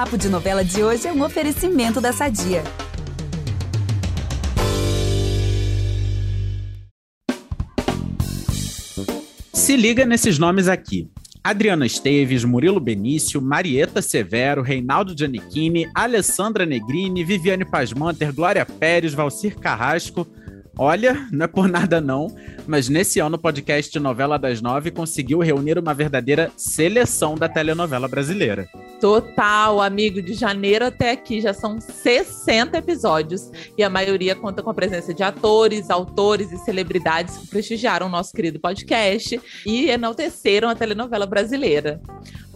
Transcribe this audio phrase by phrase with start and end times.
[0.00, 2.64] Papo de Novela de hoje é um oferecimento da Sadia.
[9.52, 11.10] Se liga nesses nomes aqui.
[11.44, 19.56] Adriana Esteves, Murilo Benício, Marieta Severo, Reinaldo Giannichini, Alessandra Negrini, Viviane Pasmanter, Glória Pérez, Valcir
[19.56, 20.26] Carrasco,
[20.78, 22.28] Olha, não é por nada não,
[22.66, 28.08] mas nesse ano o podcast Novela das Nove conseguiu reunir uma verdadeira seleção da telenovela
[28.08, 28.68] brasileira.
[29.00, 34.70] Total, amigo, de janeiro até aqui já são 60 episódios e a maioria conta com
[34.70, 40.68] a presença de atores, autores e celebridades que prestigiaram o nosso querido podcast e enalteceram
[40.68, 42.00] a telenovela brasileira.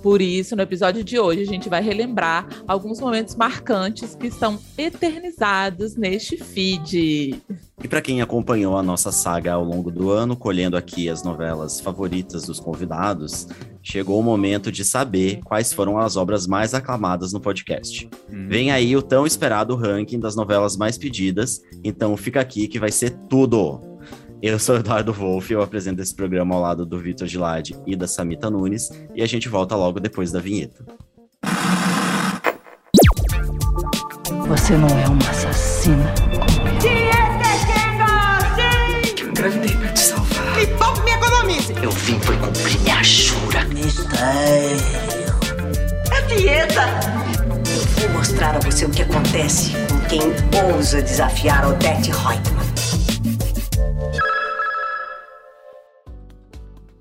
[0.04, 4.58] Por isso, no episódio de hoje, a gente vai relembrar alguns momentos marcantes que estão
[4.76, 7.40] eternizados neste feed.
[7.82, 11.80] E para quem acompanhou a nossa saga ao longo do ano, colhendo aqui as novelas
[11.80, 13.48] favoritas dos convidados,
[13.82, 18.06] chegou o momento de saber quais foram as obras mais aclamadas no podcast.
[18.30, 18.46] Hum.
[18.46, 22.92] Vem aí o tão esperado ranking das novelas mais pedidas, então fica aqui que vai
[22.92, 23.93] ser tudo.
[24.42, 28.06] Eu sou Eduardo Wolff, eu apresento esse programa ao lado do Vitor Gilade e da
[28.06, 30.84] Samita Nunes, e a gente volta logo depois da vinheta.
[34.46, 36.74] Você não é uma assassina como eu.
[39.18, 40.56] Eu engravidei pra te salvar.
[40.56, 41.72] Me poupe me economize.
[41.82, 43.64] Eu vim por cumprir minha jura.
[43.66, 44.76] Mistério.
[46.12, 46.82] É dieta.
[48.02, 50.20] Eu vou mostrar a você o que acontece com quem
[50.72, 52.53] ousa desafiar Odette Reutemann.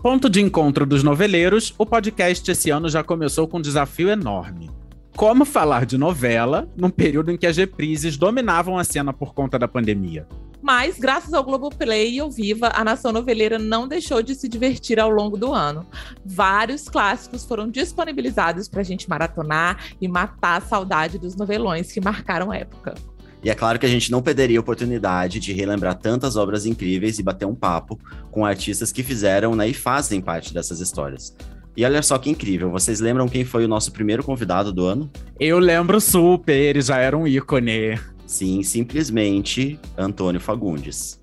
[0.04, 4.70] Ponto de encontro dos noveleiros, o podcast esse ano já começou com um desafio enorme.
[5.16, 9.58] Como falar de novela num período em que as reprises dominavam a cena por conta
[9.58, 10.28] da pandemia?
[10.62, 15.00] Mas, graças ao Globoplay e ao Viva, a nação noveleira não deixou de se divertir
[15.00, 15.88] ao longo do ano.
[16.26, 22.02] Vários clássicos foram disponibilizados para a gente maratonar e matar a saudade dos novelões que
[22.02, 22.94] marcaram a época.
[23.44, 27.20] E é claro que a gente não perderia a oportunidade de relembrar tantas obras incríveis
[27.20, 28.00] e bater um papo
[28.32, 31.36] com artistas que fizeram né, e fazem parte dessas histórias.
[31.76, 35.12] E olha só que incrível, vocês lembram quem foi o nosso primeiro convidado do ano?
[35.40, 38.00] Eu lembro super, ele já era um ícone.
[38.26, 41.20] Sim, simplesmente Antônio Fagundes.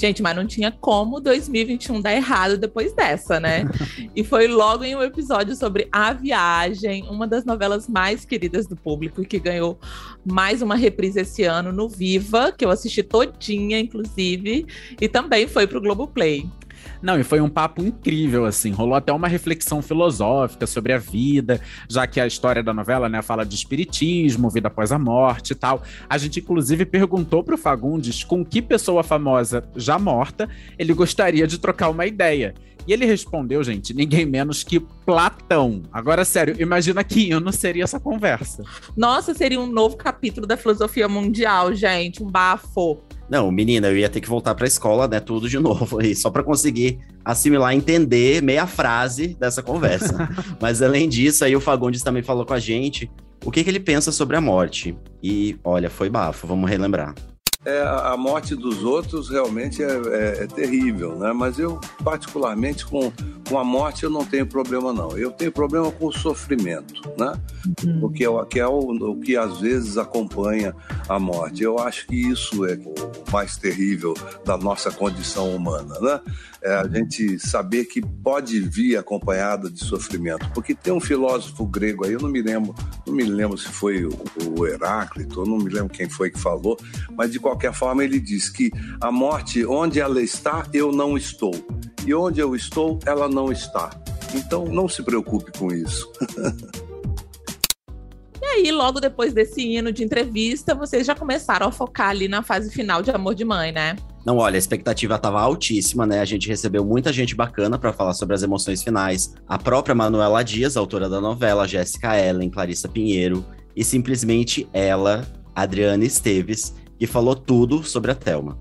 [0.00, 3.66] Gente, mas não tinha como 2021 dar errado depois dessa, né?
[4.16, 8.74] e foi logo em um episódio sobre A Viagem, uma das novelas mais queridas do
[8.74, 9.78] público, que ganhou
[10.24, 14.66] mais uma reprise esse ano no Viva, que eu assisti todinha, inclusive,
[14.98, 16.48] e também foi pro Globoplay.
[17.02, 18.72] Não, e foi um papo incrível, assim.
[18.72, 23.22] Rolou até uma reflexão filosófica sobre a vida, já que a história da novela, né,
[23.22, 25.82] fala de espiritismo, vida após a morte e tal.
[26.08, 30.48] A gente, inclusive, perguntou pro Fagundes com que pessoa famosa já morta
[30.78, 32.54] ele gostaria de trocar uma ideia.
[32.86, 35.82] E ele respondeu, gente, ninguém menos que Platão.
[35.92, 38.62] Agora, sério, imagina que não seria essa conversa.
[38.96, 42.98] Nossa, seria um novo capítulo da filosofia mundial, gente, um bafo.
[43.30, 46.16] Não, menina, eu ia ter que voltar para a escola, né, tudo de novo, aí,
[46.16, 50.28] só para conseguir assimilar, entender meia frase dessa conversa.
[50.60, 53.08] Mas além disso, aí o Fagundes também falou com a gente
[53.44, 54.96] o que, que ele pensa sobre a morte.
[55.22, 57.14] E olha, foi bafo, vamos relembrar.
[57.62, 61.30] É, a morte dos outros realmente é, é, é, terrível, né?
[61.30, 63.12] Mas eu, particularmente, com,
[63.46, 65.10] com a morte, eu não tenho problema, não.
[65.18, 67.34] Eu tenho problema com o sofrimento, né?
[67.84, 68.04] Uhum.
[68.06, 70.74] O que é, que é o, o, que às vezes acompanha
[71.06, 71.62] a morte.
[71.62, 76.20] Eu acho que isso é o mais terrível da nossa condição humana, né?
[76.62, 80.48] É a gente saber que pode vir acompanhada de sofrimento.
[80.52, 82.74] Porque tem um filósofo grego aí, eu não me lembro,
[83.06, 84.10] não me lembro se foi o,
[84.58, 86.78] o Heráclito, eu não me lembro quem foi que falou,
[87.16, 91.54] mas de qualquer forma, ele diz que a morte, onde ela está, eu não estou.
[92.06, 93.90] E onde eu estou, ela não está.
[94.34, 96.10] Então, não se preocupe com isso.
[98.42, 102.42] E aí, logo depois desse hino de entrevista, vocês já começaram a focar ali na
[102.42, 103.96] fase final de Amor de Mãe, né?
[104.24, 106.20] Não, olha, a expectativa estava altíssima, né?
[106.20, 109.34] A gente recebeu muita gente bacana para falar sobre as emoções finais.
[109.46, 113.44] A própria Manuela Dias, autora da novela, Jéssica Ellen, Clarissa Pinheiro
[113.76, 118.58] e simplesmente ela, Adriana Esteves, e falou tudo sobre a Thelma.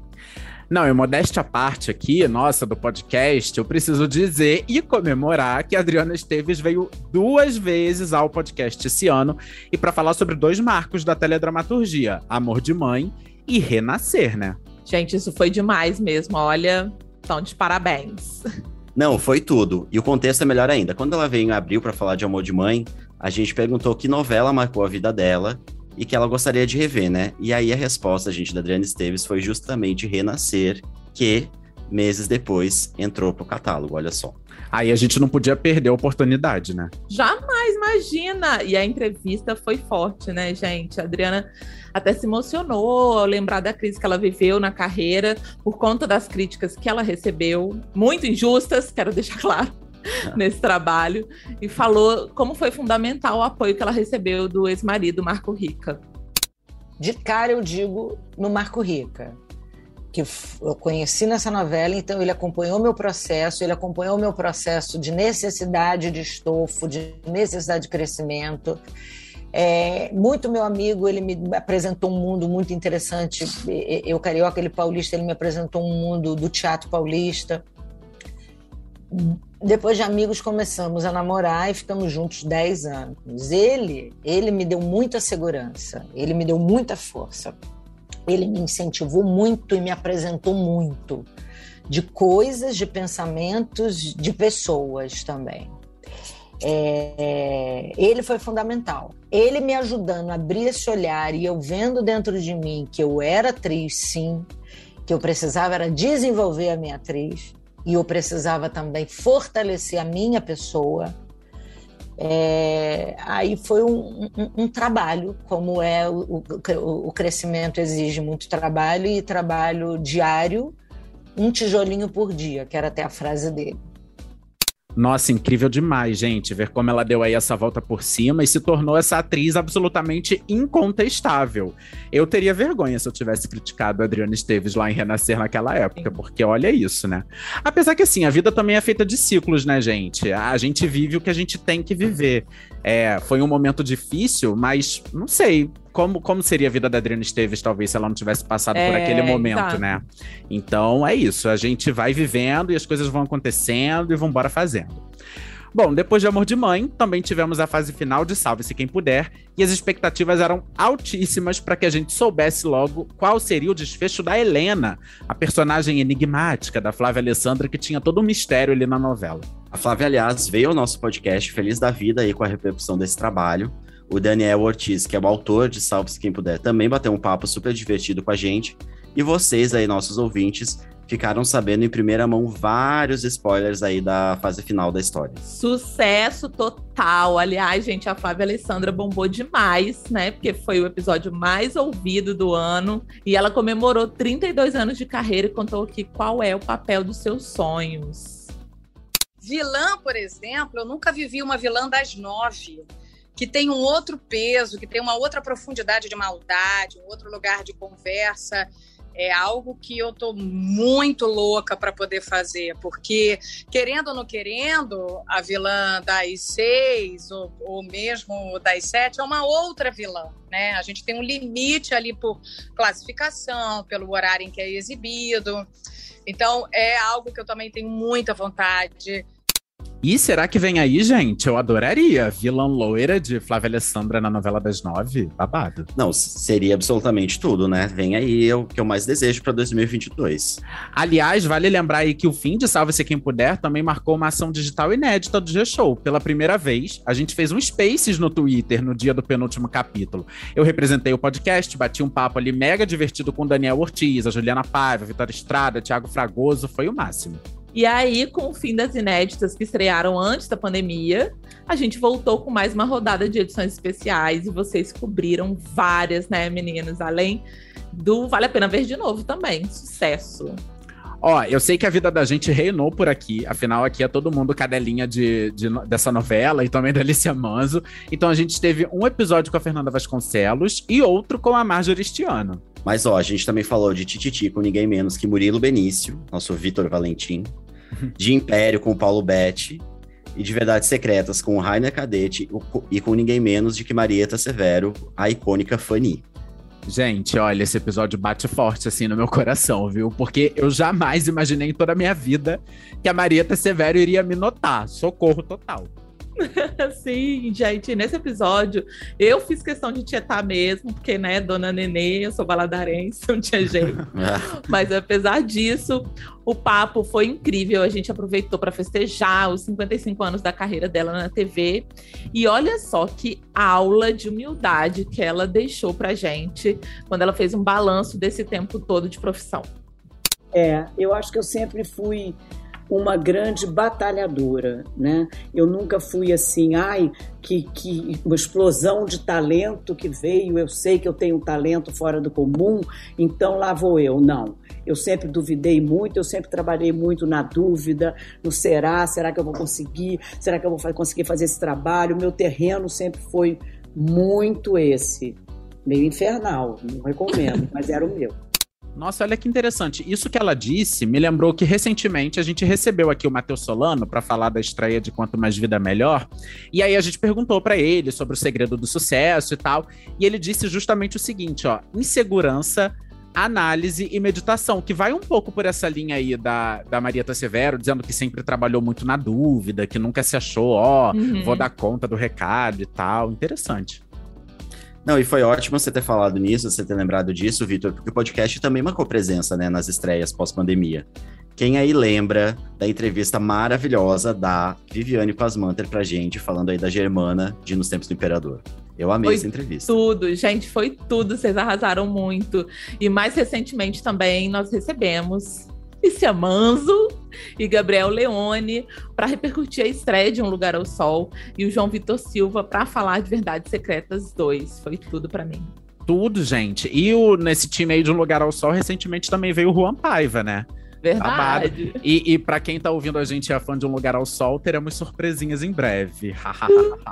[0.69, 5.75] Não, e modéstia à parte aqui, nossa, do podcast, eu preciso dizer e comemorar que
[5.75, 9.35] a Adriana Esteves veio duas vezes ao podcast esse ano
[9.71, 13.11] e para falar sobre dois marcos da teledramaturgia, Amor de Mãe
[13.47, 14.55] e Renascer, né?
[14.85, 18.43] Gente, isso foi demais mesmo, olha, então de parabéns.
[18.95, 19.87] Não, foi tudo.
[19.91, 20.93] E o contexto é melhor ainda.
[20.93, 22.85] Quando ela veio em abril para falar de Amor de Mãe,
[23.19, 25.59] a gente perguntou que novela marcou a vida dela
[25.99, 27.33] e que ela gostaria de rever, né?
[27.37, 30.81] E aí a resposta, gente, da Adriana Esteves foi justamente Renascer,
[31.13, 31.49] que
[31.91, 34.33] meses depois entrou pro catálogo, olha só.
[34.71, 36.89] Aí a gente não podia perder a oportunidade, né?
[37.09, 38.63] Jamais, imagina!
[38.63, 41.01] E a entrevista foi forte, né, gente?
[41.01, 41.51] A Adriana
[41.93, 46.29] até se emocionou ao lembrar da crise que ela viveu na carreira por conta das
[46.29, 49.88] críticas que ela recebeu, muito injustas, quero deixar claro.
[50.35, 51.27] nesse trabalho
[51.61, 55.99] e falou como foi fundamental o apoio que ela recebeu do ex-marido Marco Rica.
[56.99, 59.33] De cara eu digo no Marco Rica,
[60.11, 65.11] que eu conheci nessa novela, então ele acompanhou meu processo, ele acompanhou meu processo de
[65.11, 68.79] necessidade de estofo, de necessidade de crescimento.
[69.51, 73.45] É, muito meu amigo, ele me apresentou um mundo muito interessante.
[74.05, 77.63] Eu, carioca, ele paulista, ele me apresentou um mundo do teatro paulista.
[79.61, 83.51] Depois de amigos, começamos a namorar e ficamos juntos 10 anos.
[83.51, 87.53] Ele, ele me deu muita segurança, ele me deu muita força
[88.27, 91.25] ele me incentivou muito e me apresentou muito
[91.87, 95.69] de coisas, de pensamentos, de pessoas também.
[96.61, 99.11] É, ele foi fundamental.
[99.31, 103.21] Ele me ajudando a abrir esse olhar e eu vendo dentro de mim que eu
[103.21, 104.45] era atriz, sim,
[105.05, 107.55] que eu precisava era desenvolver a minha atriz
[107.89, 111.13] e eu precisava também fortalecer a minha pessoa
[112.21, 118.49] é, aí foi um, um, um, trabalho, como é o, o, o crescimento exige muito
[118.49, 120.75] trabalho e trabalho diário,
[121.37, 123.79] um tijolinho por dia, que era até a frase dele.
[124.95, 128.59] Nossa, incrível demais, gente, ver como ela deu aí essa volta por cima e se
[128.59, 131.75] tornou essa atriz absolutamente incontestável.
[132.11, 136.09] Eu teria vergonha se eu tivesse criticado a Adriana Esteves lá em Renascer naquela época,
[136.09, 137.23] porque olha isso, né?
[137.63, 140.33] Apesar que assim, a vida também é feita de ciclos, né, gente?
[140.33, 142.45] A gente vive o que a gente tem que viver.
[142.83, 147.21] É, foi um momento difícil, mas não sei, como, como seria a vida da Adriana
[147.21, 150.01] Esteves, talvez, se ela não tivesse passado é, por aquele momento, né?
[150.49, 154.49] Então é isso, a gente vai vivendo e as coisas vão acontecendo e vão embora
[154.49, 154.93] fazendo.
[155.73, 159.31] Bom, depois de Amor de Mãe, também tivemos a fase final de Salve-se Quem Puder,
[159.55, 164.23] e as expectativas eram altíssimas para que a gente soubesse logo qual seria o desfecho
[164.23, 168.97] da Helena, a personagem enigmática da Flávia Alessandra, que tinha todo um mistério ali na
[168.97, 169.41] novela.
[169.71, 173.15] A Flávia, aliás, veio ao nosso podcast feliz da vida aí com a repercussão desse
[173.15, 173.71] trabalho.
[174.11, 177.45] O Daniel Ortiz, que é o autor de Salve-se Quem Puder, também bateu um papo
[177.45, 178.75] super divertido com a gente.
[179.15, 180.79] E vocês aí, nossos ouvintes,
[181.09, 185.33] ficaram sabendo em primeira mão vários spoilers aí da fase final da história.
[185.41, 187.39] Sucesso total.
[187.39, 190.29] Aliás, gente, a Flávia Alessandra bombou demais, né?
[190.29, 193.03] Porque foi o episódio mais ouvido do ano.
[193.25, 197.17] E ela comemorou 32 anos de carreira e contou aqui qual é o papel dos
[197.17, 198.47] seus sonhos.
[199.41, 202.85] Vilã, por exemplo, eu nunca vivi uma vilã das nove
[203.35, 207.63] que tem um outro peso, que tem uma outra profundidade de maldade, um outro lugar
[207.63, 208.69] de conversa.
[209.21, 213.37] É algo que eu tô muito louca para poder fazer, porque
[213.69, 219.43] querendo ou não querendo, a vilã das seis ou, ou mesmo das sete é uma
[219.43, 220.71] outra vilã, né?
[220.71, 222.39] A gente tem um limite ali por
[222.73, 225.67] classificação, pelo horário em que é exibido.
[226.25, 229.25] Então é algo que eu também tenho muita vontade
[230.01, 231.45] e será que vem aí, gente?
[231.47, 232.29] Eu adoraria.
[232.29, 235.29] Vilã loira de Flávia Alessandra na novela das nove.
[235.35, 235.85] Babado.
[235.97, 237.85] Não, seria absolutamente tudo, né?
[237.87, 240.61] Vem aí o que eu mais desejo para 2022.
[240.93, 244.53] Aliás, vale lembrar aí que o fim de Salve-se Quem Puder também marcou uma ação
[244.53, 245.97] digital inédita do G-Show.
[245.97, 250.25] Pela primeira vez, a gente fez um Spaces no Twitter no dia do penúltimo capítulo.
[250.55, 254.63] Eu representei o podcast, bati um papo ali mega divertido com Daniel Ortiz, a Juliana
[254.63, 256.69] Paiva, a Vitória Estrada, Thiago Fragoso.
[256.69, 257.37] Foi o máximo.
[257.73, 261.31] E aí, com o fim das inéditas que estrearam antes da pandemia,
[261.67, 266.49] a gente voltou com mais uma rodada de edições especiais e vocês cobriram várias, né,
[266.49, 266.99] meninos?
[266.99, 267.43] Além
[267.93, 269.65] do Vale a Pena Ver de Novo também.
[269.65, 270.55] Sucesso!
[271.21, 274.31] Ó, eu sei que a vida da gente reinou por aqui, afinal aqui é todo
[274.31, 277.83] mundo cadelinha de, de, dessa novela e também da Alicia Manso.
[278.09, 282.01] Então a gente teve um episódio com a Fernanda Vasconcelos e outro com a Marjorie
[282.01, 282.61] este ano.
[282.85, 286.53] Mas ó, a gente também falou de Tititi com ninguém menos que Murilo Benício, nosso
[286.53, 287.43] Vitor Valentim,
[288.17, 289.79] de Império com o Paulo Betti
[290.35, 292.49] e de Verdades Secretas com o Rainer Cadete
[292.89, 296.23] e com ninguém menos de que Marieta Severo, a icônica Fanny.
[296.87, 300.09] Gente, olha, esse episódio bate forte assim no meu coração, viu?
[300.09, 302.59] Porque eu jamais imaginei em toda a minha vida
[303.03, 304.87] que a Marieta Severo iria me notar.
[304.87, 305.83] Socorro total.
[307.01, 308.85] Sim, gente, nesse episódio
[309.17, 313.65] eu fiz questão de tietar mesmo, porque, né, dona Nenê, eu sou baladarense, não tinha
[313.65, 314.07] jeito.
[314.19, 314.61] É.
[314.67, 316.03] Mas apesar disso,
[316.43, 317.81] o papo foi incrível.
[317.81, 321.85] A gente aproveitou para festejar os 55 anos da carreira dela na TV.
[322.33, 326.77] E olha só que aula de humildade que ela deixou pra gente
[327.07, 329.61] quando ela fez um balanço desse tempo todo de profissão.
[330.53, 332.35] É, eu acho que eu sempre fui
[332.89, 335.27] uma grande batalhadora, né?
[335.53, 340.97] Eu nunca fui assim, ai, que, que uma explosão de talento que veio, eu sei
[340.97, 342.81] que eu tenho um talento fora do comum,
[343.17, 344.19] então lá vou eu.
[344.19, 344.55] Não.
[344.85, 349.43] Eu sempre duvidei muito, eu sempre trabalhei muito na dúvida, no será, será que eu
[349.43, 350.19] vou conseguir?
[350.39, 352.17] Será que eu vou conseguir fazer esse trabalho?
[352.17, 353.59] Meu terreno sempre foi
[353.95, 355.35] muito esse.
[355.85, 358.48] Meio infernal, não recomendo, mas era o meu.
[358.99, 360.03] Nossa, olha que interessante.
[360.05, 364.05] Isso que ela disse me lembrou que recentemente a gente recebeu aqui o Matheus Solano
[364.05, 366.27] para falar da estreia de Quanto Mais Vida Melhor.
[366.73, 369.87] E aí a gente perguntou para ele sobre o segredo do sucesso e tal.
[370.19, 372.93] E ele disse justamente o seguinte: ó, insegurança
[373.33, 377.77] análise e meditação, que vai um pouco por essa linha aí da, da Marieta Severo,
[377.77, 381.43] dizendo que sempre trabalhou muito na dúvida, que nunca se achou, ó, uhum.
[381.43, 383.31] vou dar conta do recado e tal.
[383.31, 384.01] Interessante.
[385.09, 388.13] Não, e foi ótimo você ter falado nisso, você ter lembrado disso, Vitor, porque o
[388.13, 391.03] podcast também marcou presença, né, nas estreias pós-pandemia.
[391.55, 397.57] Quem aí lembra da entrevista maravilhosa da Viviane Pasmanter pra gente, falando aí da Germana
[397.65, 398.61] de Nos Tempos do Imperador?
[398.99, 399.91] Eu amei foi essa entrevista.
[399.91, 401.35] Tudo, gente, foi tudo.
[401.35, 402.67] Vocês arrasaram muito.
[403.01, 405.67] E mais recentemente também nós recebemos
[406.03, 407.09] Lícia Manzo
[407.57, 411.87] e Gabriel Leone para repercutir a estreia de Um Lugar ao Sol e o João
[411.87, 414.79] Vitor Silva para falar de Verdades Secretas 2.
[414.79, 415.65] Foi tudo para mim.
[416.07, 416.89] Tudo, gente.
[416.91, 419.93] E o, nesse time aí de Um Lugar ao Sol, recentemente também veio o Juan
[419.93, 420.65] Paiva, né?
[421.01, 421.93] Verdade.
[422.03, 424.25] E, e para quem tá ouvindo a gente e é fã de Um Lugar ao
[424.25, 426.35] Sol, teremos surpresinhas em breve.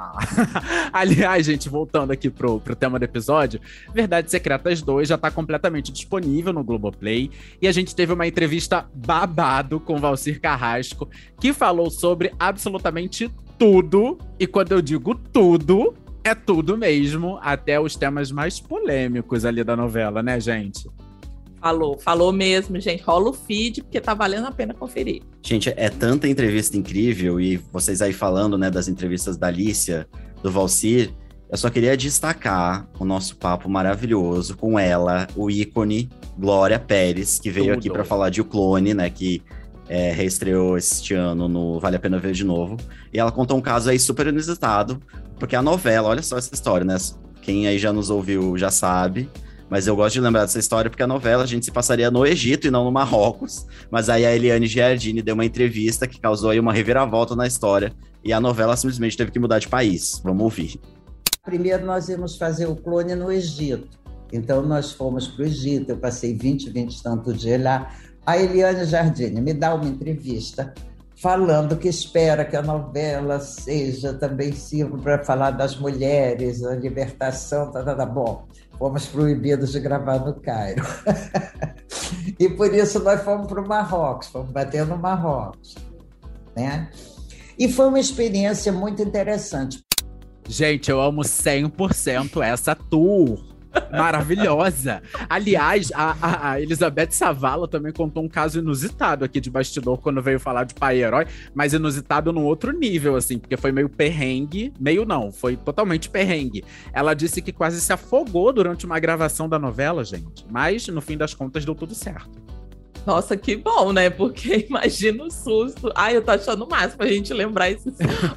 [0.92, 3.60] Aliás, gente, voltando aqui pro, pro tema do episódio,
[3.94, 7.32] Verdades Secretas 2 já tá completamente disponível no Globoplay.
[7.62, 14.18] E a gente teve uma entrevista babado com Valcir Carrasco, que falou sobre absolutamente tudo.
[14.40, 19.76] E quando eu digo tudo, é tudo mesmo, até os temas mais polêmicos ali da
[19.76, 20.90] novela, né, gente?
[21.60, 23.04] Falou, falou mesmo, gente.
[23.04, 25.22] Rola o feed, porque tá valendo a pena conferir.
[25.42, 30.08] Gente, é tanta entrevista incrível, e vocês aí falando, né, das entrevistas da Alicia,
[30.44, 31.12] do Valcir,
[31.50, 37.50] eu só queria destacar o nosso papo maravilhoso com ela, o ícone Glória Pérez, que
[37.50, 37.78] veio Tudo.
[37.78, 39.42] aqui para falar de O Clone, né, que
[39.90, 42.78] é, reestreou este ano no Vale a Pena Ver de Novo.
[43.14, 45.02] E ela contou um caso aí super inusitado,
[45.40, 46.98] porque a novela, olha só essa história, né?
[47.42, 49.30] Quem aí já nos ouviu já sabe.
[49.70, 52.26] Mas eu gosto de lembrar dessa história porque a novela a gente se passaria no
[52.26, 53.66] Egito e não no Marrocos.
[53.92, 57.92] Mas aí a Eliane Giardini deu uma entrevista que causou aí uma reviravolta na história
[58.24, 60.22] e a novela simplesmente teve que mudar de país.
[60.24, 60.80] Vamos ouvir.
[61.44, 63.98] Primeiro nós íamos fazer o clone no Egito.
[64.32, 67.92] Então nós fomos para o Egito, eu passei 20, 20 tantos dias lá.
[68.26, 70.74] A Eliane Giardini me dá uma entrevista
[71.16, 77.72] falando que espera que a novela seja também sirva para falar das mulheres, a libertação,
[77.72, 78.46] tá, tá, tá bom
[78.78, 80.84] fomos proibidos de gravar no Cairo.
[82.40, 85.76] e por isso nós fomos para o Marrocos, fomos bater no Marrocos.
[86.56, 86.90] Né?
[87.58, 89.84] E foi uma experiência muito interessante.
[90.48, 93.57] Gente, eu amo 100% essa tour
[93.92, 95.02] maravilhosa.
[95.30, 100.40] Aliás, a, a, Elizabeth Savala também contou um caso inusitado aqui de bastidor quando veio
[100.40, 104.74] falar de pai herói, mas inusitado num outro nível, assim, porque foi meio perrengue.
[104.80, 106.64] Meio não, foi totalmente perrengue.
[106.94, 110.46] Ela disse que quase se afogou durante uma gravação da novela, gente.
[110.50, 112.57] Mas, no fim das contas, deu tudo certo.
[113.08, 114.10] Nossa, que bom, né?
[114.10, 115.90] Porque imagina o susto.
[115.96, 117.94] Ai, eu tô achando o máximo a gente lembrar esses,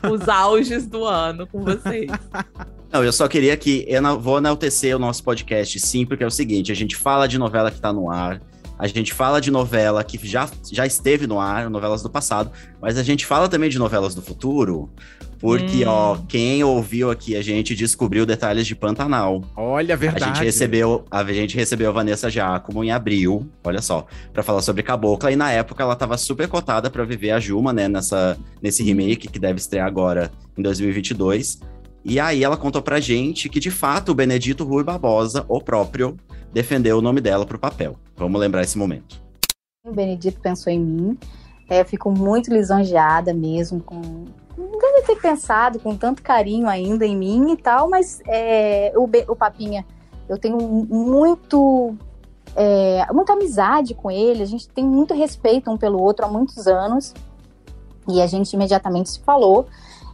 [0.09, 2.09] os auges do ano com vocês.
[2.93, 6.31] Não, eu só queria que eu vou enaltecer o nosso podcast, sim, porque é o
[6.31, 8.41] seguinte: a gente fala de novela que está no ar,
[8.79, 12.97] a gente fala de novela que já, já esteve no ar, novelas do passado, mas
[12.97, 14.89] a gente fala também de novelas do futuro,
[15.41, 15.89] porque, hum.
[15.89, 19.43] ó, quem ouviu aqui, a gente descobriu detalhes de Pantanal.
[19.57, 20.25] Olha, a verdade.
[20.25, 24.61] A gente recebeu a, gente recebeu a Vanessa Giacomo em abril, olha só, para falar
[24.61, 28.39] sobre Cabocla, e na época ela tava super cotada para viver a Juma, né, nessa,
[28.63, 31.61] nesse remake que deve estrear agora em 2022.
[32.05, 36.17] E aí ela contou pra gente que, de fato, o Benedito Rui Barbosa, o próprio,
[36.53, 37.97] defendeu o nome dela pro papel.
[38.17, 39.21] Vamos lembrar esse momento.
[39.85, 41.19] O Benedito pensou em mim.
[41.69, 44.27] É, eu fico muito lisonjeada mesmo com.
[44.61, 49.09] Não deve ter pensado com tanto carinho ainda em mim e tal, mas é, o,
[49.33, 49.87] o Papinha,
[50.29, 51.95] eu tenho muito.
[52.55, 56.67] É, muita amizade com ele, a gente tem muito respeito um pelo outro há muitos
[56.67, 57.15] anos
[58.09, 59.67] e a gente imediatamente se falou.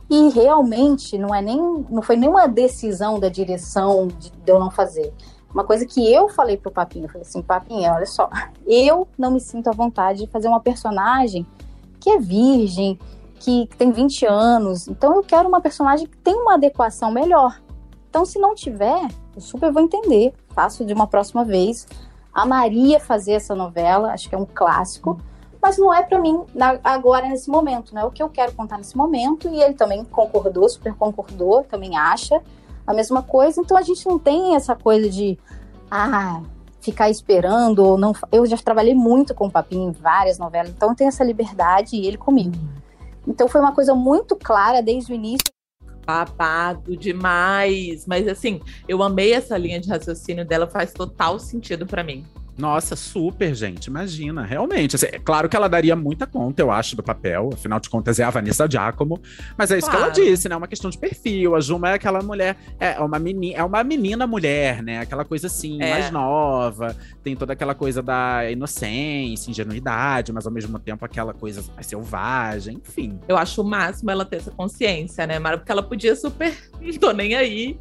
[0.08, 1.58] E realmente não é nem
[1.90, 5.12] não foi nenhuma decisão da direção de, de eu não fazer.
[5.52, 8.28] Uma coisa que eu falei pro Papinho, eu falei assim, Papinho, olha só,
[8.66, 11.46] eu não me sinto à vontade de fazer uma personagem
[11.98, 12.98] que é virgem,
[13.40, 14.88] que, tem 20 anos.
[14.88, 17.60] Então eu quero uma personagem que tem uma adequação melhor.
[18.08, 21.86] Então se não tiver, eu super vou entender, faço de uma próxima vez.
[22.32, 25.18] amaria fazer essa novela, acho que é um clássico,
[25.60, 28.52] mas não é para mim na, agora nesse momento, não é o que eu quero
[28.52, 32.40] contar nesse momento e ele também concordou, super concordou, também acha
[32.86, 35.38] a mesma coisa, então a gente não tem essa coisa de
[35.90, 36.40] ah,
[36.80, 38.12] ficar esperando ou não.
[38.30, 41.96] Eu já trabalhei muito com o Papinho em várias novelas, então eu tenho essa liberdade
[41.96, 42.56] e ele comigo.
[43.26, 45.44] Então foi uma coisa muito clara desde o início.
[46.06, 48.06] Babado demais.
[48.06, 52.24] Mas assim, eu amei essa linha de raciocínio dela, faz total sentido para mim.
[52.58, 53.86] Nossa, super, gente.
[53.86, 54.96] Imagina, realmente.
[54.96, 57.50] Assim, é claro que ela daria muita conta, eu acho, do papel.
[57.52, 59.20] Afinal de contas, é a Vanessa Giacomo.
[59.56, 60.12] Mas é isso claro.
[60.12, 60.54] que ela disse, né?
[60.54, 61.54] É uma questão de perfil.
[61.54, 62.56] A Juma é aquela mulher.
[62.80, 65.00] É uma menina, é uma menina mulher, né?
[65.00, 65.90] Aquela coisa assim, é.
[65.90, 66.96] mais nova.
[67.22, 72.80] Tem toda aquela coisa da inocência, ingenuidade, mas ao mesmo tempo aquela coisa mais selvagem,
[72.86, 73.18] enfim.
[73.28, 75.58] Eu acho o máximo ela ter essa consciência, né, Mara?
[75.58, 76.56] Porque ela podia super.
[76.80, 77.78] Não tô nem aí.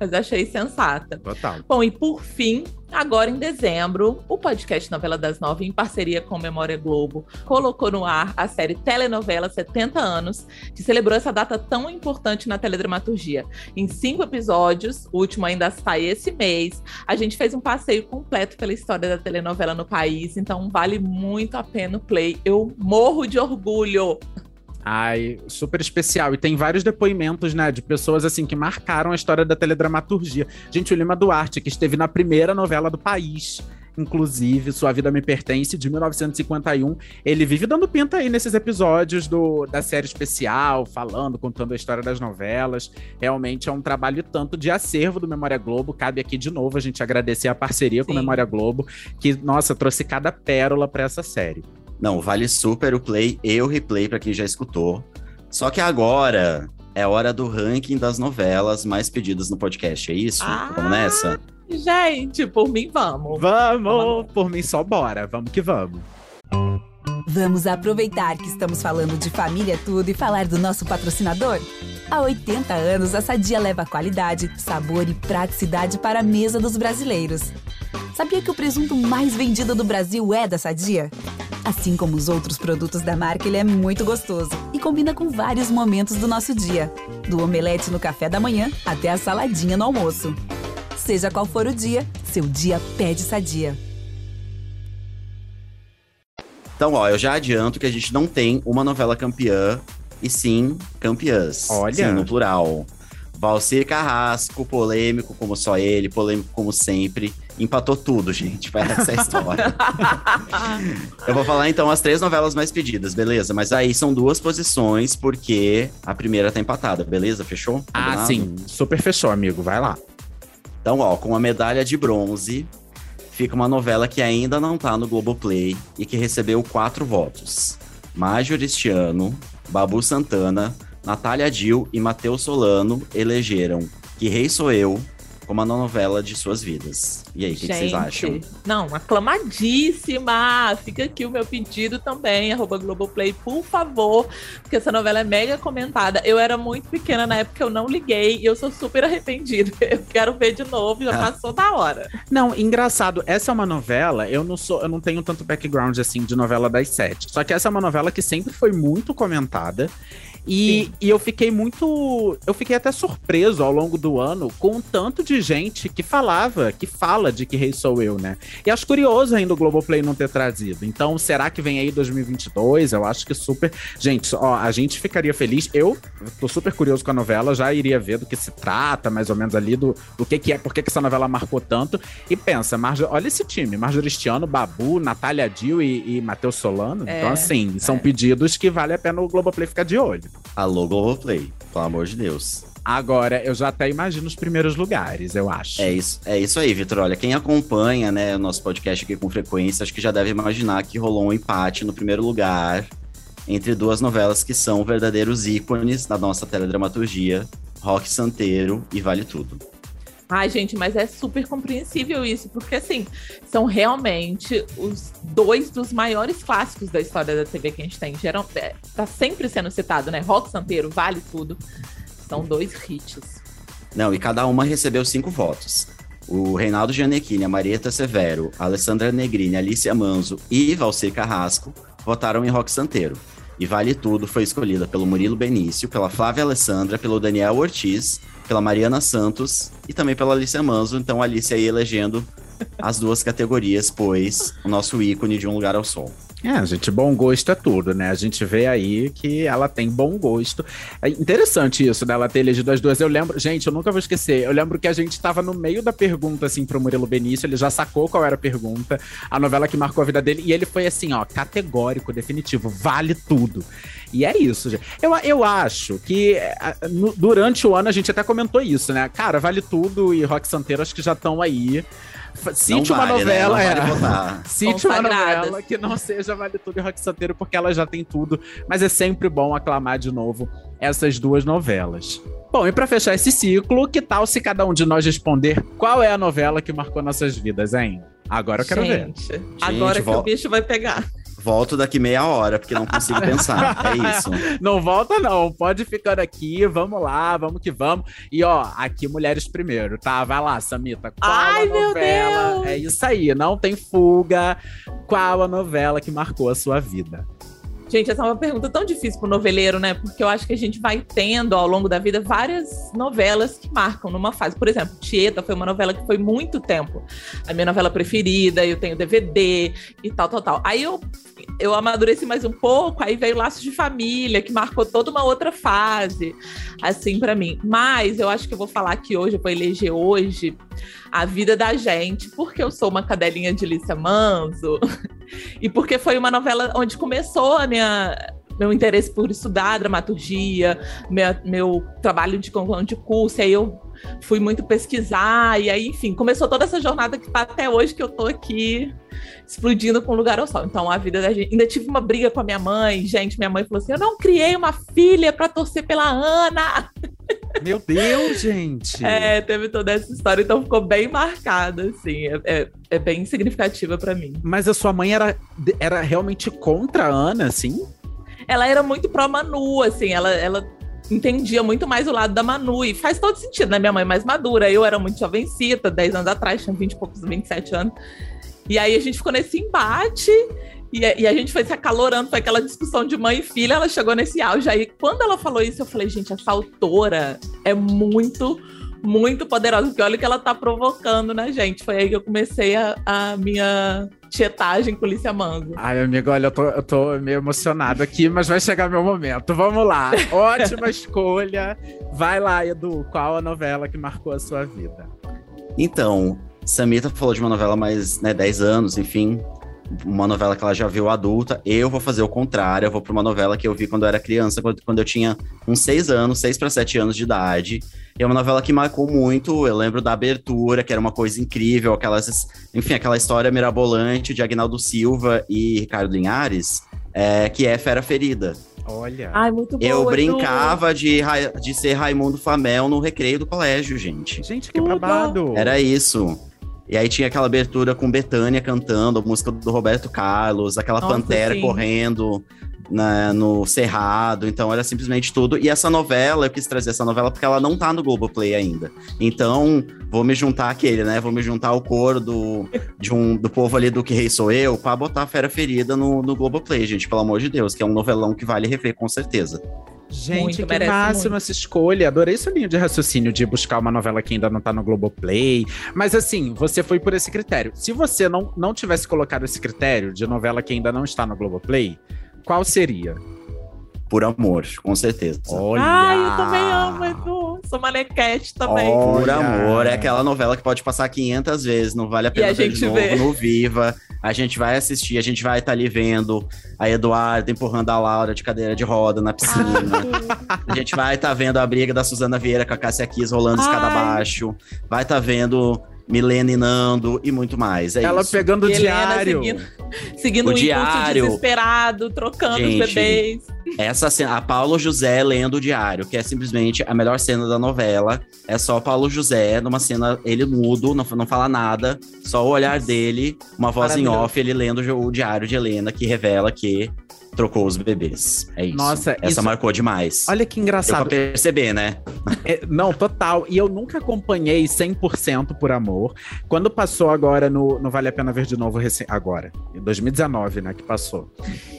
[0.00, 1.18] Mas achei sensata.
[1.18, 1.56] Total.
[1.68, 6.38] Bom, e por fim, Agora, em dezembro, o podcast Novela das Nove, em parceria com
[6.38, 11.90] Memória Globo, colocou no ar a série Telenovela 70 Anos, que celebrou essa data tão
[11.90, 13.44] importante na teledramaturgia.
[13.76, 18.56] Em cinco episódios, o último ainda sai esse mês, a gente fez um passeio completo
[18.56, 22.40] pela história da telenovela no país, então vale muito a pena o play.
[22.44, 24.18] Eu morro de orgulho.
[24.88, 26.32] Ai, super especial.
[26.32, 30.46] E tem vários depoimentos, né, de pessoas assim que marcaram a história da teledramaturgia.
[30.70, 33.60] Gente, o Lima Duarte, que esteve na primeira novela do país,
[33.98, 36.94] inclusive, Sua Vida Me Pertence, de 1951.
[37.24, 42.00] Ele vive dando pinta aí nesses episódios do, da série especial, falando, contando a história
[42.00, 42.92] das novelas.
[43.20, 45.92] Realmente é um trabalho tanto de acervo do Memória Globo.
[45.92, 48.06] Cabe aqui de novo a gente agradecer a parceria Sim.
[48.06, 48.86] com a Memória Globo,
[49.18, 51.64] que, nossa, trouxe cada pérola para essa série.
[52.00, 55.04] Não, vale super o play e o replay para quem já escutou.
[55.50, 60.42] Só que agora é hora do ranking das novelas mais pedidas no podcast, é isso?
[60.44, 61.40] Ah, vamos nessa?
[61.68, 63.40] Gente, por mim vamos.
[63.40, 64.32] Vamos, vamos.
[64.32, 66.00] por mim só bora, vamos que vamos.
[67.28, 71.58] Vamos aproveitar que estamos falando de família tudo e falar do nosso patrocinador?
[72.08, 77.52] Há 80 anos, a Sadia leva qualidade, sabor e praticidade para a mesa dos brasileiros.
[78.14, 81.10] Sabia que o presunto mais vendido do Brasil é da Sadia?
[81.64, 85.70] Assim como os outros produtos da marca, ele é muito gostoso e combina com vários
[85.70, 86.92] momentos do nosso dia,
[87.28, 90.34] do omelete no café da manhã até a saladinha no almoço.
[90.96, 93.76] Seja qual for o dia, seu dia pede sadia.
[96.76, 99.80] Então, ó, eu já adianto que a gente não tem uma novela campeã,
[100.22, 101.68] e sim campeãs.
[101.70, 101.94] Olha.
[101.94, 102.86] Sim, no plural.
[103.38, 107.32] Valcir Carrasco, polêmico como só ele, polêmico como sempre.
[107.58, 108.70] Empatou tudo, gente.
[108.70, 109.74] Vai essa história.
[111.26, 113.54] eu vou falar então as três novelas mais pedidas, beleza?
[113.54, 117.44] Mas aí são duas posições, porque a primeira tá empatada, beleza?
[117.44, 117.84] Fechou?
[117.92, 118.22] Ah, Combinado?
[118.22, 118.56] Ah, sim.
[118.66, 119.62] Super fechou, amigo.
[119.62, 119.96] Vai lá.
[120.82, 122.66] Então, ó, com a medalha de bronze,
[123.32, 127.78] fica uma novela que ainda não tá no Globoplay e que recebeu quatro votos.
[128.14, 129.36] Major este ano,
[129.68, 133.80] Babu Santana, Natália Dil e Matheus Solano elegeram
[134.18, 135.00] Que Rei Sou Eu,
[135.46, 137.24] como a novela de suas vidas.
[137.34, 138.40] E aí, o que, que, vocês acham?
[138.66, 140.76] Não, aclamadíssima!
[140.84, 144.28] Fica aqui o meu pedido também, arroba Globoplay, por favor,
[144.62, 146.20] porque essa novela é mega comentada.
[146.24, 149.72] Eu era muito pequena na época, eu não liguei e eu sou super arrependida.
[149.86, 151.30] Eu quero ver de novo, já ah.
[151.30, 152.10] passou da hora.
[152.30, 156.24] Não, engraçado, essa é uma novela, eu não sou, eu não tenho tanto background assim
[156.24, 157.30] de novela das sete.
[157.30, 159.88] Só que essa é uma novela que sempre foi muito comentada.
[160.46, 162.38] E, e, eu fiquei muito.
[162.46, 166.70] Eu fiquei até surpreso ao longo do ano com o tanto de gente que falava,
[166.70, 168.36] que fala de que rei sou eu, né?
[168.64, 170.84] E acho curioso ainda o Globoplay não ter trazido.
[170.84, 172.92] Então, será que vem aí 2022?
[172.92, 173.72] Eu acho que super.
[173.98, 175.68] Gente, ó, a gente ficaria feliz.
[175.74, 175.98] Eu
[176.38, 179.36] tô super curioso com a novela, já iria ver do que se trata, mais ou
[179.36, 182.00] menos ali, do, do que, que é, por que, que essa novela marcou tanto.
[182.30, 187.08] E pensa, Marjo, olha esse time: Marjoristiano, Babu, Natália Dil e, e Matheus Solano.
[187.08, 187.98] É, então, assim, são é.
[187.98, 190.35] pedidos que vale a pena o Globoplay ficar de olho.
[190.54, 192.64] Alô, Globoplay, pelo amor de Deus.
[192.84, 195.82] Agora, eu já até imagino os primeiros lugares, eu acho.
[195.82, 196.98] É isso, é isso aí, Vitor.
[196.98, 200.84] Olha, quem acompanha né, o nosso podcast aqui com frequência, acho que já deve imaginar
[200.84, 202.86] que rolou um empate no primeiro lugar
[203.48, 207.44] entre duas novelas que são verdadeiros ícones da nossa teledramaturgia,
[207.80, 209.58] Rock Santeiro e Vale Tudo.
[210.28, 213.06] Ai, gente, mas é super compreensível isso, porque assim,
[213.48, 218.16] são realmente os dois dos maiores clássicos da história da TV que a gente tem.
[218.18, 220.20] Geral, é, tá sempre sendo citado, né?
[220.20, 221.56] Rock Santeiro, Vale Tudo.
[222.28, 223.40] São dois hits.
[223.94, 225.86] Não, e cada uma recebeu cinco votos.
[226.26, 231.72] O Reinaldo Gianecchini, a Marieta Severo, a Alessandra Negrini, a Alicia Manzo e Valcir Carrasco
[232.04, 233.16] votaram em Rock Santeiro.
[233.60, 238.60] E Vale Tudo foi escolhida pelo Murilo Benício, pela Flávia Alessandra, pelo Daniel Ortiz pela
[238.60, 240.98] Mariana Santos e também pela Alicia Manzo.
[240.98, 242.26] Então, a Alicia aí elegendo
[242.78, 246.12] as duas categorias, pois o nosso ícone de Um Lugar ao Sol.
[246.44, 248.10] É, gente, bom gosto é tudo, né?
[248.10, 250.64] A gente vê aí que ela tem bom gosto.
[251.00, 253.00] É interessante isso, dela ter elegido as duas.
[253.00, 254.44] Eu lembro, gente, eu nunca vou esquecer.
[254.44, 257.46] Eu lembro que a gente tava no meio da pergunta, assim, pro Murilo Benício.
[257.46, 260.42] Ele já sacou qual era a pergunta, a novela que marcou a vida dele.
[260.44, 263.64] E ele foi assim, ó, categórico, definitivo, vale tudo.
[264.12, 264.82] E é isso, gente.
[265.00, 266.36] Eu, eu acho que
[266.90, 269.08] no, durante o ano a gente até comentou isso, né?
[269.08, 271.84] Cara, vale tudo e Rock Santeiro acho que já estão aí.
[272.54, 273.42] Cite uma vale, né?
[273.46, 273.74] novela, Não é.
[273.98, 274.38] vale.
[274.48, 278.04] Cite uma novela que não seja Vale Tudo e Rock Santeiro, porque ela já tem
[278.04, 278.38] tudo.
[278.68, 280.48] Mas é sempre bom aclamar de novo
[280.80, 282.20] essas duas novelas.
[282.52, 286.02] Bom, e pra fechar esse ciclo, que tal se cada um de nós responder qual
[286.02, 288.02] é a novela que marcou nossas vidas, hein?
[288.28, 289.06] Agora eu quero ver.
[289.06, 291.04] Gente, agora que vol- o bicho vai pegar.
[291.46, 293.76] Volto daqui meia hora, porque não consigo pensar.
[293.86, 294.28] É isso.
[294.60, 295.52] Não volta, não.
[295.52, 296.66] Pode ficar aqui.
[296.66, 298.10] Vamos lá, vamos que vamos.
[298.32, 300.24] E ó, aqui mulheres primeiro, tá?
[300.24, 301.12] Vai lá, Samita.
[301.12, 302.52] Qual Ai, a meu novela?
[302.54, 302.66] Deus!
[302.66, 304.56] É isso aí, não tem fuga.
[305.06, 307.24] Qual a novela que marcou a sua vida?
[307.88, 309.94] Gente, essa é uma pergunta tão difícil pro noveleiro, né?
[309.94, 313.72] Porque eu acho que a gente vai tendo ao longo da vida várias novelas que
[313.72, 314.56] marcam numa fase.
[314.56, 317.04] Por exemplo, Tieta foi uma novela que foi muito tempo
[317.46, 319.72] a minha novela preferida, eu tenho DVD
[320.02, 320.60] e tal, tal, tal.
[320.64, 321.00] Aí eu,
[321.60, 325.52] eu amadureci mais um pouco, aí veio Laços de Família, que marcou toda uma outra
[325.52, 326.34] fase,
[326.82, 327.60] assim, pra mim.
[327.62, 330.56] Mas eu acho que eu vou falar aqui hoje, eu vou eleger hoje
[331.10, 334.78] a vida da gente, porque eu sou uma cadelinha de Lícia Manso.
[335.60, 338.16] E porque foi uma novela onde começou a minha,
[338.60, 340.78] meu interesse por estudar dramaturgia,
[341.10, 343.76] meu, meu trabalho de conclusão de curso, aí eu
[344.22, 348.02] fui muito pesquisar, e aí, enfim, começou toda essa jornada que tá até hoje que
[348.02, 348.94] eu tô aqui
[349.46, 350.64] explodindo com Lugar ao Sol.
[350.64, 351.50] Então, a vida da gente.
[351.52, 353.38] Ainda tive uma briga com a minha mãe, gente.
[353.38, 356.90] Minha mãe falou assim: eu não criei uma filha pra torcer pela Ana.
[357.62, 359.04] Meu Deus, gente!
[359.04, 362.26] É, teve toda essa história, então ficou bem marcada, assim.
[362.26, 364.34] É, é, é bem significativa pra mim.
[364.42, 365.36] Mas a sua mãe era,
[365.80, 367.78] era realmente contra a Ana, assim?
[368.48, 370.66] ela era muito pró Manu, assim, ela, ela
[371.10, 373.78] entendia muito mais o lado da Manu, e faz todo sentido, né?
[373.78, 377.20] Minha mãe mais madura, eu era muito jovencita, 10 anos atrás, tinha 20 e poucos,
[377.20, 377.94] 27 anos.
[378.68, 380.32] E aí a gente ficou nesse embate,
[380.92, 383.74] e, a- e a gente foi se acalorando, foi aquela discussão de mãe e filha,
[383.74, 384.68] ela chegou nesse auge.
[384.68, 388.58] Aí quando ela falou isso, eu falei, gente, essa autora é muito,
[389.02, 391.84] muito poderosa, porque olha o que ela tá provocando na gente.
[391.84, 395.74] Foi aí que eu comecei a, a minha tietagem com Lícia Mango.
[395.76, 399.54] Ai, amigo, olha, eu tô, eu tô meio emocionado aqui, mas vai chegar meu momento.
[399.54, 400.10] Vamos lá.
[400.32, 401.78] Ótima escolha.
[402.12, 403.06] Vai lá, Edu.
[403.12, 405.08] Qual a novela que marcou a sua vida?
[405.78, 409.40] Então, Samita falou de uma novela mais, né, 10 anos, enfim.
[410.04, 411.60] Uma novela que ela já viu adulta.
[411.64, 412.86] Eu vou fazer o contrário.
[412.86, 415.04] Eu vou pra uma novela que eu vi quando eu era criança, quando, quando eu
[415.04, 417.80] tinha uns 6 anos, 6 para 7 anos de idade.
[418.18, 419.66] E é uma novela que marcou muito.
[419.66, 421.92] Eu lembro da abertura, que era uma coisa incrível.
[421.92, 428.02] Aquelas, enfim, aquela história mirabolante de Agnaldo Silva e Ricardo Linhares, é, que é Fera
[428.02, 428.54] Ferida.
[428.88, 429.30] Olha.
[429.34, 430.10] Ai, muito boa, Eu Edu.
[430.10, 431.20] brincava de,
[431.60, 434.42] de ser Raimundo Famel no recreio do colégio, gente.
[434.42, 435.54] Gente, que babado.
[435.56, 436.38] Era isso.
[436.88, 441.14] E aí tinha aquela abertura com Betânia cantando, a música do Roberto Carlos, aquela Nossa,
[441.14, 441.60] pantera sim.
[441.60, 442.44] correndo
[442.88, 445.58] na- no Cerrado, então era simplesmente tudo.
[445.58, 448.92] E essa novela, eu quis trazer essa novela porque ela não tá no Globoplay ainda.
[449.18, 451.20] Então, vou me juntar àquele, né?
[451.20, 452.68] Vou me juntar ao coro do,
[453.00, 455.96] de um, do povo ali do Que Rei Sou Eu, pra botar a Fera Ferida
[455.96, 458.94] no, no Globoplay, gente, pelo amor de Deus, que é um novelão que vale rever
[458.94, 459.60] com certeza.
[460.08, 461.36] Gente, Muito, que máximo muito.
[461.36, 462.08] essa escolha.
[462.08, 465.66] Adorei sua linha de raciocínio de buscar uma novela que ainda não tá no Globoplay.
[465.94, 467.72] Mas assim, você foi por esse critério.
[467.74, 471.36] Se você não, não tivesse colocado esse critério de novela que ainda não está no
[471.36, 471.98] Globoplay,
[472.44, 473.16] qual seria?
[474.08, 475.40] Por amor, com certeza.
[475.48, 475.82] Olha!
[475.84, 477.60] Ai, eu também amo, Edu.
[477.68, 478.88] Sou manequete também.
[478.88, 479.18] Olha.
[479.18, 482.52] Por amor, é aquela novela que pode passar 500 vezes, não vale a pena a
[482.52, 483.16] ver de gente novo vê.
[483.16, 483.96] no Viva.
[484.26, 486.44] A gente vai assistir, a gente vai estar ali vendo
[486.76, 489.78] a Eduarda empurrando a Laura de cadeira de roda na piscina.
[490.66, 493.62] a gente vai estar vendo a briga da Suzana Vieira com a Cássia Kiss rolando
[493.62, 493.92] escada Ai.
[493.92, 494.52] abaixo.
[494.90, 497.96] Vai estar vendo Milena e Nando e muito mais.
[497.96, 498.30] É Ela isso.
[498.30, 499.42] pegando o Helena diário.
[499.42, 499.62] seguindo,
[500.16, 501.24] seguindo O um impulso diário.
[501.24, 503.42] desesperado, trocando Gente, os bebês.
[503.78, 507.58] Essa cena, a Paulo José lendo o diário, que é simplesmente a melhor cena da
[507.58, 508.20] novela.
[508.46, 512.78] É só Paulo José, numa cena, ele mudo, não, não fala nada, só o olhar
[512.78, 516.90] dele, uma voz em off, ele lendo o diário de Helena, que revela que
[517.36, 518.50] trocou os bebês.
[518.56, 518.76] É isso.
[518.76, 520.24] Nossa, essa isso- marcou demais.
[520.28, 521.08] Olha que engraçado.
[521.08, 521.98] Deu pra perceber, né?
[522.44, 523.44] É, não, total.
[523.48, 526.14] E eu nunca acompanhei 100% por amor.
[526.48, 530.72] Quando passou agora no, no Vale a Pena Ver de Novo, agora, em 2019, né,
[530.74, 531.32] que passou.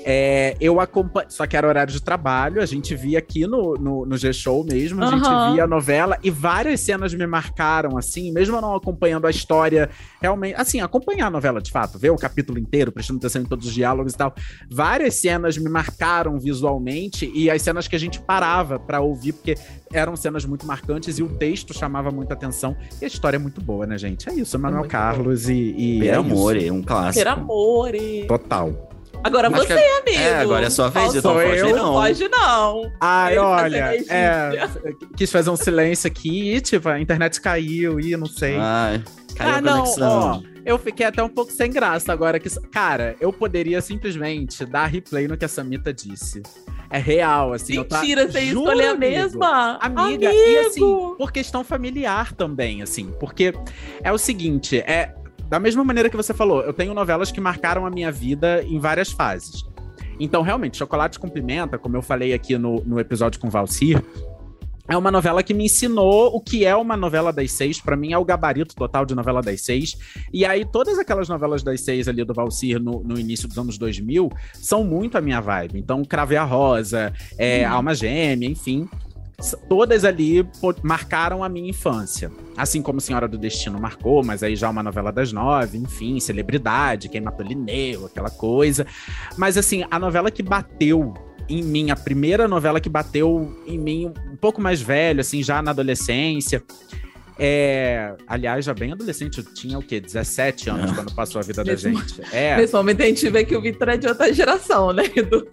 [0.05, 4.05] É, eu acompanhei, só que era horário de trabalho, a gente via aqui no, no,
[4.05, 5.17] no G-Show mesmo, a Aham.
[5.17, 9.29] gente via a novela e várias cenas me marcaram, assim, mesmo eu não acompanhando a
[9.29, 9.89] história,
[10.21, 13.67] realmente, assim, acompanhar a novela de fato, ver o capítulo inteiro, prestando atenção em todos
[13.67, 14.33] os diálogos e tal.
[14.69, 19.55] Várias cenas me marcaram visualmente e as cenas que a gente parava pra ouvir, porque
[19.93, 22.75] eram cenas muito marcantes e o texto chamava muita atenção.
[22.99, 24.27] E a história é muito boa, né, gente?
[24.27, 25.53] É isso, Manuel muito Carlos e.
[25.77, 26.73] e Per é Amore, isso.
[26.73, 27.23] um clássico.
[27.23, 28.25] Per amore.
[28.27, 28.89] Total.
[29.23, 30.17] Agora Acho você, que é- amigo.
[30.23, 31.75] é, agora é sua vez, então foge eu?
[31.75, 31.93] não.
[31.93, 32.91] Foge não.
[33.01, 34.69] Ai, Ele olha, é,
[35.15, 38.55] quis fazer um silêncio aqui e, tipo, a internet caiu e não sei.
[38.57, 39.03] Ai,
[39.35, 40.43] caiu ah, a não, conexão.
[40.45, 44.85] ó, eu fiquei até um pouco sem graça agora que, cara, eu poderia simplesmente dar
[44.87, 46.43] replay no que a Samita disse.
[46.89, 47.75] É real, assim.
[47.75, 49.77] eu tá- Mentira, você ia Juro, escolher a mesma?
[49.81, 50.39] Amiga, Amigo!
[50.39, 53.53] e assim, por questão familiar também, assim, porque
[54.03, 55.15] é o seguinte, é
[55.49, 58.77] da mesma maneira que você falou, eu tenho novelas que marcaram a minha vida em
[58.77, 59.65] várias fases.
[60.19, 64.03] Então, realmente, Chocolate com Pimenta, como eu falei aqui no, no episódio com Valcir,
[64.87, 67.79] é uma novela que me ensinou o que é uma novela das seis.
[67.79, 69.97] Pra mim, é o gabarito total de novela das seis.
[70.31, 73.77] E aí, todas aquelas novelas das seis ali do Valcir no, no início dos anos
[73.77, 75.79] 2000 são muito a minha vibe.
[75.79, 78.87] Então, Crave a Rosa, é, Alma Gêmea, enfim.
[79.69, 80.47] Todas ali
[80.81, 82.31] marcaram a minha infância.
[82.55, 87.07] Assim como Senhora do Destino marcou, mas aí já uma novela das nove, enfim, celebridade,
[87.07, 88.87] quem matou Linneu, aquela coisa.
[89.37, 91.13] Mas assim, a novela que bateu
[91.49, 95.61] em mim, a primeira novela que bateu em mim um pouco mais velho, assim, já
[95.61, 96.63] na adolescência.
[97.39, 99.99] É, aliás, já bem adolescente, eu tinha o quê?
[99.99, 102.19] 17 anos quando passou a vida da mo- gente.
[102.31, 105.03] É, Nesse momento a gente vê que o Vitor é de outra geração, né?
[105.15, 105.47] Edu?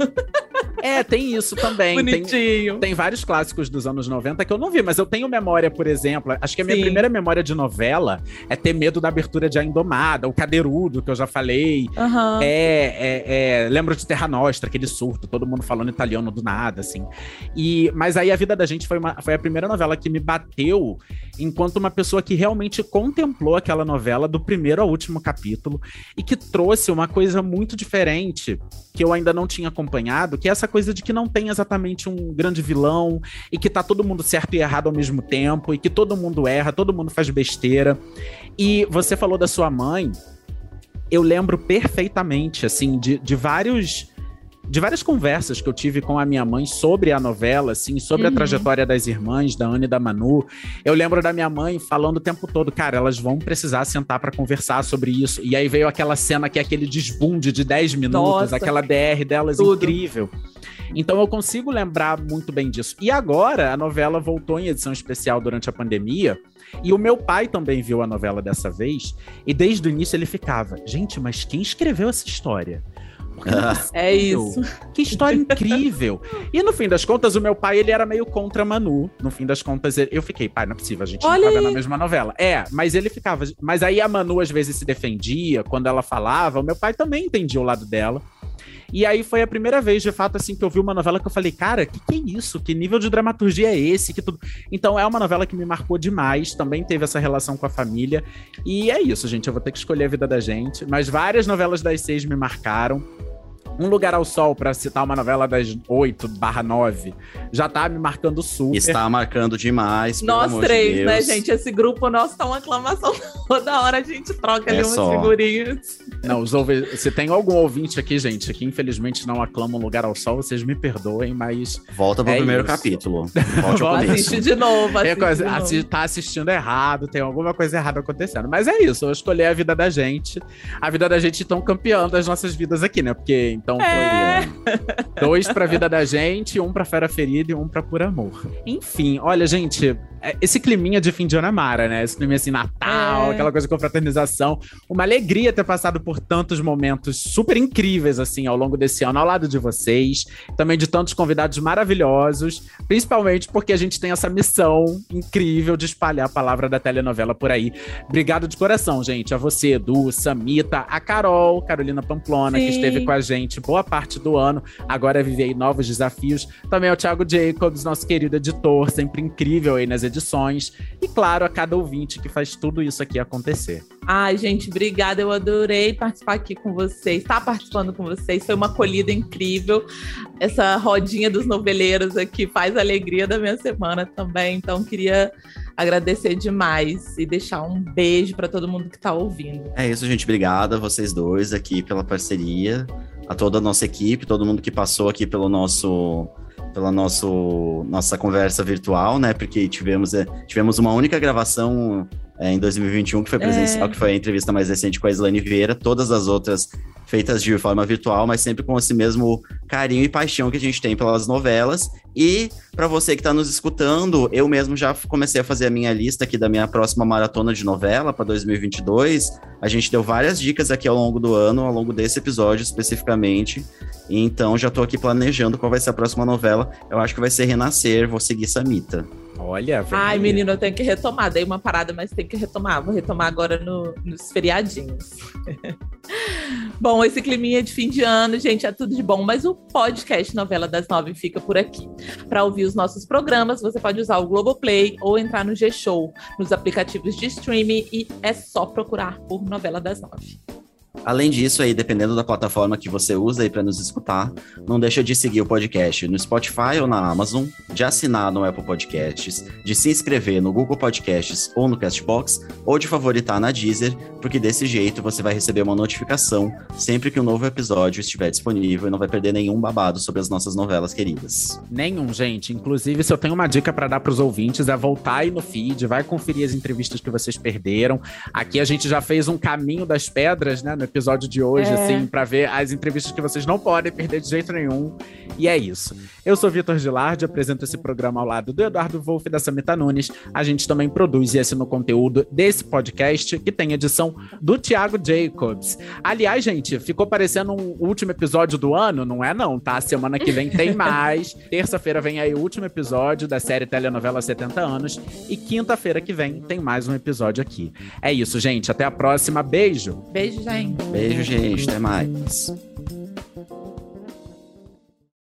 [0.82, 1.96] É, tem isso também.
[1.96, 2.78] Tem, Bonitinho.
[2.78, 5.86] tem vários clássicos dos anos 90 que eu não vi, mas eu tenho memória, por
[5.86, 6.36] exemplo.
[6.40, 6.82] Acho que a minha Sim.
[6.82, 11.10] primeira memória de novela é ter medo da abertura de A Indomada, o Cadeirudo, que
[11.10, 11.88] eu já falei.
[11.96, 12.40] Aham.
[12.42, 16.80] É, é, é, lembro de Terra Nostra, aquele surto, todo mundo falando italiano do nada,
[16.80, 17.04] assim.
[17.56, 20.20] E, mas aí a vida da gente foi, uma- foi a primeira novela que me
[20.20, 20.98] bateu
[21.38, 25.80] enquanto uma pessoa que realmente contemplou aquela novela do primeiro ao último capítulo
[26.16, 28.58] e que trouxe uma coisa muito diferente
[28.92, 32.08] que eu ainda não tinha acompanhado, que é essa coisa de que não tem exatamente
[32.08, 35.78] um grande vilão e que tá todo mundo certo e errado ao mesmo tempo e
[35.78, 37.98] que todo mundo erra, todo mundo faz besteira.
[38.58, 40.10] E você falou da sua mãe,
[41.10, 44.12] eu lembro perfeitamente, assim, de, de vários.
[44.68, 48.26] De várias conversas que eu tive com a minha mãe sobre a novela, assim, sobre
[48.26, 48.34] a Uhum.
[48.36, 50.44] trajetória das irmãs, da Ana e da Manu.
[50.84, 54.32] Eu lembro da minha mãe falando o tempo todo, cara, elas vão precisar sentar pra
[54.32, 55.40] conversar sobre isso.
[55.44, 58.12] E aí veio aquela cena que é aquele desbunde de 10 minutos,
[58.50, 58.56] Nossa.
[58.56, 59.84] aquela DR delas Tudo.
[59.84, 60.28] incrível.
[60.94, 62.96] Então eu consigo lembrar muito bem disso.
[63.00, 66.38] E agora a novela voltou em edição especial durante a pandemia.
[66.82, 69.14] E o meu pai também viu a novela dessa vez.
[69.46, 72.82] E desde o início ele ficava: gente, mas quem escreveu essa história?
[73.42, 73.90] Possível.
[73.92, 74.60] É isso.
[74.92, 76.20] Que história incrível.
[76.52, 79.10] E no fim das contas, o meu pai, ele era meio contra a Manu.
[79.22, 81.58] No fim das contas, eu fiquei, pai, não é possível, a gente Olha não tá
[81.58, 82.34] vendo a mesma novela.
[82.38, 83.44] É, mas ele ficava.
[83.60, 87.26] Mas aí a Manu às vezes se defendia, quando ela falava, o meu pai também
[87.26, 88.22] entendia o lado dela.
[88.92, 91.26] E aí foi a primeira vez, de fato, assim, que eu vi uma novela que
[91.26, 92.60] eu falei, cara, que que é isso?
[92.60, 94.12] Que nível de dramaturgia é esse?
[94.12, 94.38] Que tudo...
[94.70, 98.22] Então é uma novela que me marcou demais, também teve essa relação com a família.
[98.64, 100.84] E é isso, gente, eu vou ter que escolher a vida da gente.
[100.86, 103.02] Mas várias novelas das seis me marcaram.
[103.78, 107.12] Um Lugar ao Sol, pra citar uma novela das 8 barra 9,
[107.52, 108.76] já tá me marcando super.
[108.76, 110.20] Está marcando demais.
[110.20, 111.50] pelo Nós amor de três, né, gente?
[111.50, 113.12] Esse grupo nosso tá uma aclamação
[113.48, 113.98] toda hora.
[113.98, 115.10] A gente troca É ali umas só.
[115.10, 115.98] figurinhas.
[116.22, 116.96] Não, os ouvi...
[116.96, 120.62] se tem algum ouvinte aqui, gente, que infelizmente não aclama um Lugar ao Sol, vocês
[120.62, 121.82] me perdoem, mas.
[121.96, 122.72] Volta pro É primeiro isso.
[122.72, 123.26] capítulo.
[123.60, 124.12] Volte ao começo.
[124.12, 125.62] Assiste de novo, É assiste coisa, de novo.
[125.64, 128.48] assi- tá assistindo errado, tem alguma coisa errada acontecendo.
[128.48, 130.40] Mas é isso, eu escolhi a vida da gente.
[130.80, 133.12] A vida da gente então campeã das nossas vidas aqui, né?
[133.12, 135.20] Porque então foi É.
[135.20, 138.46] dois pra vida da gente, um pra Fera Ferida e um pra Por Amor.
[138.66, 139.96] Enfim, olha, gente, é-
[140.40, 142.02] esse climinha de fim de ano amara, né?
[142.02, 143.34] Esse climinha assim, Natal, É.
[143.34, 144.58] aquela coisa de confraternização.
[144.88, 149.26] Uma alegria ter passado por tantos momentos super incríveis, assim, ao longo desse ano, ao
[149.26, 150.24] lado de vocês.
[150.56, 156.26] Também de tantos convidados maravilhosos, principalmente porque a gente tem essa missão incrível de espalhar
[156.26, 157.70] a palavra da telenovela por aí.
[158.08, 159.34] Obrigado de coração, gente.
[159.34, 162.76] A você, Edu, Samita, a Carol, Carolina Pamplona, que Sim.
[162.76, 164.62] esteve com a gente boa parte do ano.
[164.88, 166.48] Agora vive aí novos desafios.
[166.70, 170.72] Também ao Thiago Jacobs, nosso querido editor, sempre incrível aí nas edições edições.
[171.02, 173.84] E, claro, a cada ouvinte que faz tudo isso aqui acontecer.
[174.06, 175.20] Ai, gente, obrigada.
[175.20, 178.44] Eu adorei participar aqui com vocês, estar tá participando com vocês.
[178.44, 179.84] Foi uma acolhida incrível.
[180.38, 184.56] Essa rodinha dos noveleiros aqui faz a alegria da minha semana também.
[184.56, 185.32] Então, queria
[185.76, 189.72] agradecer demais e deixar um beijo para todo mundo que está ouvindo.
[189.76, 190.24] É isso, gente.
[190.24, 192.86] Obrigada a vocês dois aqui pela parceria,
[193.28, 196.28] a toda a nossa equipe, todo mundo que passou aqui pelo nosso
[196.74, 199.32] pela nosso, nossa conversa virtual, né?
[199.32, 202.06] Porque tivemos, é, tivemos uma única gravação
[202.38, 203.90] é, em 2021, que foi presencial, é.
[203.90, 205.74] que foi a entrevista mais recente com a Islane Vieira.
[205.74, 206.68] Todas as outras
[207.14, 210.82] feitas de forma virtual, mas sempre com esse mesmo carinho e paixão que a gente
[210.82, 211.88] tem pelas novelas.
[212.16, 215.92] E para você que está nos escutando, eu mesmo já comecei a fazer a minha
[215.92, 219.30] lista aqui da minha próxima maratona de novela para 2022.
[219.62, 223.64] A gente deu várias dicas aqui ao longo do ano, ao longo desse episódio especificamente.
[224.10, 226.72] Então já estou aqui planejando qual vai ser a próxima novela.
[226.90, 229.06] Eu acho que vai ser Renascer, vou seguir Samita.
[229.46, 230.02] Olha, velho.
[230.02, 231.30] Ai, menino, eu tenho que retomar.
[231.30, 232.82] Dei uma parada, mas tem que retomar.
[232.82, 235.10] Vou retomar agora no, nos feriadinhos.
[236.80, 239.22] bom, esse climinha de fim de ano, gente, é tudo de bom.
[239.22, 241.86] Mas o podcast Novela das Nove fica por aqui.
[242.26, 246.50] Para ouvir os nossos programas, você pode usar o Globoplay ou entrar no G-Show, nos
[246.50, 250.40] aplicativos de streaming e é só procurar por Novela das Nove.
[251.02, 254.32] Além disso, aí, dependendo da plataforma que você usa aí para nos escutar,
[254.66, 258.64] não deixa de seguir o podcast no Spotify ou na Amazon, de assinar no Apple
[258.64, 263.96] Podcasts, de se inscrever no Google Podcasts ou no Castbox, ou de favoritar na Deezer,
[264.24, 268.88] porque desse jeito você vai receber uma notificação sempre que um novo episódio estiver disponível
[268.88, 271.60] e não vai perder nenhum babado sobre as nossas novelas queridas.
[271.70, 272.50] Nenhum, gente.
[272.50, 275.42] Inclusive, se eu tenho uma dica para dar para os ouvintes, é voltar aí no
[275.42, 278.00] feed, vai conferir as entrevistas que vocês perderam.
[278.32, 280.74] Aqui a gente já fez um caminho das pedras, né?
[280.74, 281.74] no episódio de hoje, é.
[281.74, 284.96] assim, para ver as entrevistas que vocês não podem perder de jeito nenhum.
[285.36, 285.94] E é isso.
[286.24, 289.76] Eu sou Vitor Gilardi, apresento esse programa ao lado do Eduardo Wolff e da Samita
[289.76, 290.10] Nunes.
[290.32, 294.98] A gente também produz e assina o conteúdo desse podcast, que tem edição do Thiago
[295.02, 295.78] Jacobs.
[296.02, 299.04] Aliás, gente, ficou parecendo um último episódio do ano?
[299.04, 299.80] Não é não, tá?
[299.80, 301.34] Semana que vem tem mais.
[301.50, 305.00] Terça-feira vem aí o último episódio da série Telenovela 70 anos.
[305.28, 307.72] E quinta-feira que vem tem mais um episódio aqui.
[308.00, 308.70] É isso, gente.
[308.70, 309.42] Até a próxima.
[309.42, 310.04] Beijo.
[310.12, 310.82] Beijo, gente.
[310.84, 311.68] Beijo, gente.
[311.68, 313.03] Até mais.